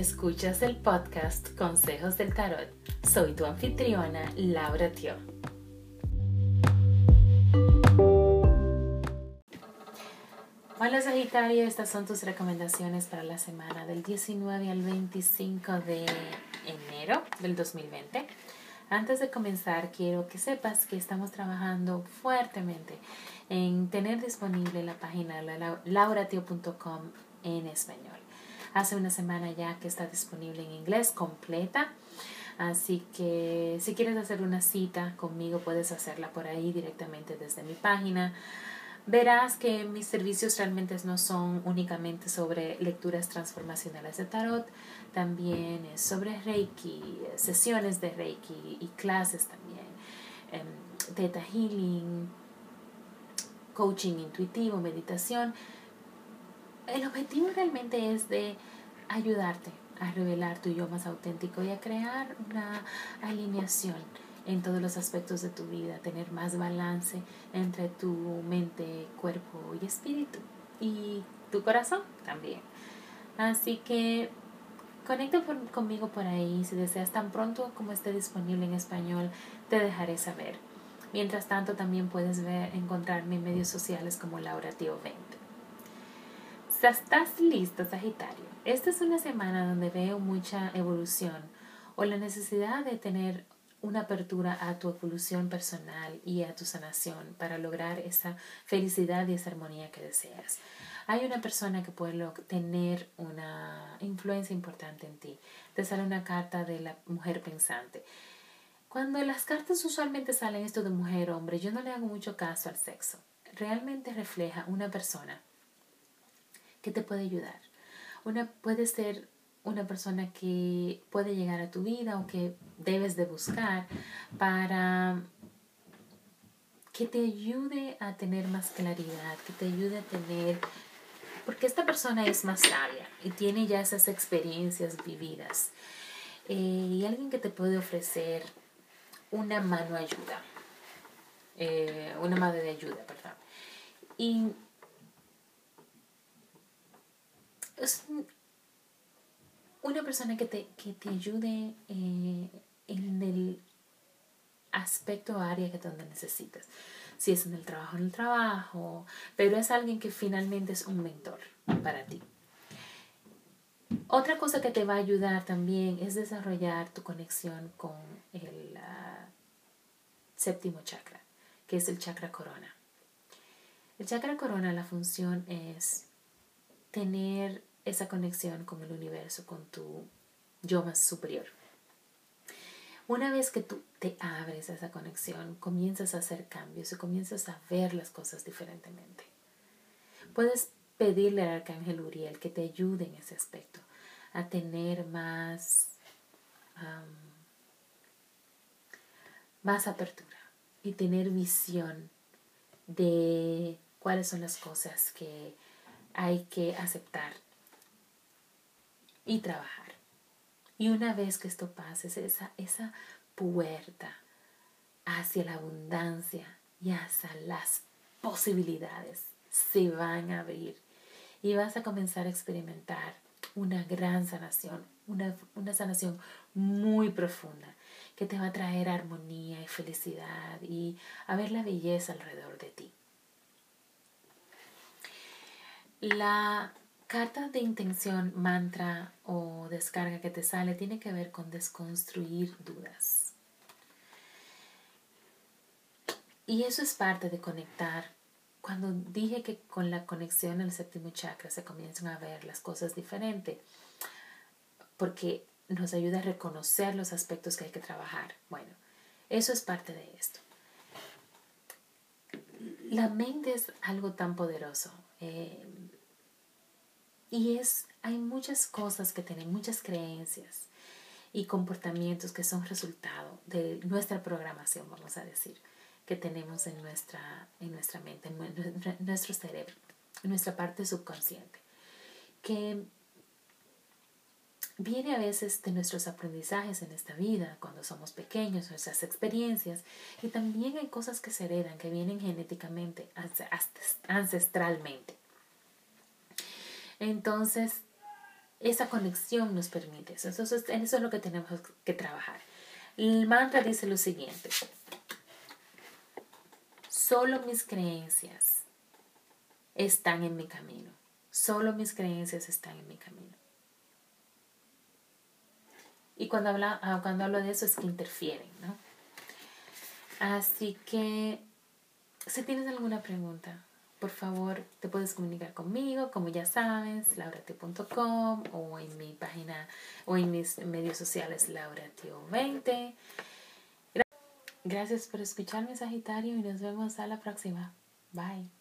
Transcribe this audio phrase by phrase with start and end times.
[0.00, 2.70] Escuchas el podcast Consejos del Tarot.
[3.06, 5.12] Soy tu anfitriona, Laura Tio.
[10.78, 16.06] Hola Sagitario, estas son tus recomendaciones para la semana del 19 al 25 de
[16.64, 18.26] enero del 2020.
[18.88, 22.96] Antes de comenzar, quiero que sepas que estamos trabajando fuertemente
[23.50, 25.42] en tener disponible la página
[25.84, 27.02] lauratio.com
[27.44, 28.29] en español.
[28.74, 31.92] Hace una semana ya que está disponible en inglés completa.
[32.58, 37.74] Así que si quieres hacer una cita conmigo, puedes hacerla por ahí directamente desde mi
[37.74, 38.34] página.
[39.06, 44.66] Verás que mis servicios realmente no son únicamente sobre lecturas transformacionales de tarot,
[45.14, 49.86] también es sobre Reiki, sesiones de Reiki y clases también,
[50.52, 52.28] em, Theta Healing,
[53.74, 55.54] coaching intuitivo, meditación.
[56.92, 58.56] El objetivo realmente es de
[59.08, 59.70] ayudarte
[60.00, 62.82] a revelar tu yo más auténtico y a crear una
[63.22, 63.94] alineación
[64.46, 68.12] en todos los aspectos de tu vida, tener más balance entre tu
[68.48, 70.40] mente, cuerpo y espíritu
[70.80, 72.60] y tu corazón también.
[73.38, 74.30] Así que
[75.06, 79.30] conecta conmigo por ahí si deseas tan pronto como esté disponible en español,
[79.68, 80.58] te dejaré saber.
[81.12, 85.39] Mientras tanto, también puedes ver, encontrarme en medios sociales como Laura Tío 20.
[86.82, 88.46] ¿Estás listo, Sagitario?
[88.64, 91.42] Esta es una semana donde veo mucha evolución
[91.94, 93.44] o la necesidad de tener
[93.82, 99.34] una apertura a tu evolución personal y a tu sanación para lograr esa felicidad y
[99.34, 100.58] esa armonía que deseas.
[101.06, 105.38] Hay una persona que puede tener una influencia importante en ti.
[105.74, 108.02] Te sale una carta de la mujer pensante.
[108.88, 112.70] Cuando las cartas usualmente salen esto de mujer hombre, yo no le hago mucho caso
[112.70, 113.18] al sexo.
[113.54, 115.42] Realmente refleja una persona
[116.82, 117.60] que te puede ayudar.
[118.24, 119.28] Una puede ser
[119.64, 123.86] una persona que puede llegar a tu vida o que debes de buscar
[124.38, 125.22] para
[126.92, 130.58] que te ayude a tener más claridad, que te ayude a tener,
[131.46, 135.70] porque esta persona es más sabia y tiene ya esas experiencias vividas.
[136.48, 138.42] Eh, y alguien que te puede ofrecer
[139.30, 140.42] una mano ayuda,
[141.56, 143.34] eh, una mano de ayuda, perdón.
[144.18, 144.48] Y
[147.80, 148.04] es,
[149.82, 152.48] una persona que te, que te ayude eh,
[152.88, 153.60] en el
[154.72, 156.66] aspecto área que donde necesitas.
[157.18, 161.02] Si es en el trabajo, en el trabajo, pero es alguien que finalmente es un
[161.02, 161.38] mentor
[161.82, 162.22] para ti.
[164.08, 167.96] Otra cosa que te va a ayudar también es desarrollar tu conexión con
[168.32, 169.26] el ah,
[170.36, 171.20] séptimo chakra,
[171.66, 172.74] que es el chakra corona.
[173.98, 176.06] El chakra corona, la función es
[176.90, 180.06] tener esa conexión con el universo, con tu
[180.62, 181.46] yo más superior.
[183.08, 187.48] Una vez que tú te abres a esa conexión, comienzas a hacer cambios y comienzas
[187.48, 189.24] a ver las cosas diferentemente.
[190.32, 193.80] Puedes pedirle al arcángel Uriel que te ayude en ese aspecto,
[194.32, 195.88] a tener más,
[199.62, 200.38] más apertura
[200.84, 202.10] y tener visión
[202.86, 205.56] de cuáles son las cosas que
[206.14, 207.32] hay que aceptar
[209.30, 209.94] y trabajar.
[210.76, 212.92] Y una vez que esto pase, esa, esa
[213.36, 214.16] puerta
[215.04, 217.82] hacia la abundancia y hacia las
[218.20, 220.76] posibilidades se van a abrir
[221.42, 223.14] y vas a comenzar a experimentar
[223.54, 226.18] una gran sanación, una, una sanación
[226.54, 227.76] muy profunda
[228.16, 230.98] que te va a traer armonía y felicidad y
[231.28, 232.92] a ver la belleza alrededor de ti.
[236.00, 236.72] La
[237.10, 243.32] carta de intención, mantra o descarga que te sale tiene que ver con desconstruir dudas.
[246.46, 248.12] Y eso es parte de conectar.
[248.60, 252.94] Cuando dije que con la conexión al séptimo chakra se comienzan a ver las cosas
[252.94, 253.58] diferentes,
[254.96, 258.36] porque nos ayuda a reconocer los aspectos que hay que trabajar.
[258.50, 258.70] Bueno,
[259.30, 260.38] eso es parte de esto.
[262.84, 264.92] La mente es algo tan poderoso.
[265.18, 265.66] Eh,
[267.30, 270.62] y es, hay muchas cosas que tienen, muchas creencias
[271.32, 275.56] y comportamientos que son resultado de nuestra programación, vamos a decir,
[276.06, 279.74] que tenemos en nuestra, en nuestra mente, en nuestro cerebro,
[280.24, 281.60] en nuestra parte subconsciente,
[282.42, 282.84] que
[284.76, 289.82] viene a veces de nuestros aprendizajes en esta vida, cuando somos pequeños, nuestras experiencias,
[290.22, 293.08] y también hay cosas que se heredan, que vienen genéticamente,
[294.08, 295.19] ancestralmente.
[297.00, 297.82] Entonces,
[298.60, 300.28] esa conexión nos permite eso.
[300.28, 302.40] Entonces, en eso es lo que tenemos que trabajar.
[302.96, 304.50] El mantra dice lo siguiente.
[306.88, 308.62] Solo mis creencias
[309.74, 310.90] están en mi camino.
[311.30, 313.36] Solo mis creencias están en mi camino.
[316.16, 318.76] Y cuando, habla, ah, cuando hablo de eso es que interfieren, ¿no?
[320.18, 321.42] Así que,
[322.26, 323.64] si tienes alguna pregunta,
[324.00, 329.68] por favor te puedes comunicar conmigo, como ya sabes, laurati.com o en mi página
[330.06, 332.94] o en mis medios sociales lauratio20.
[334.64, 337.74] Gracias por escucharme, Sagitario, y nos vemos a la próxima.
[338.12, 338.59] Bye.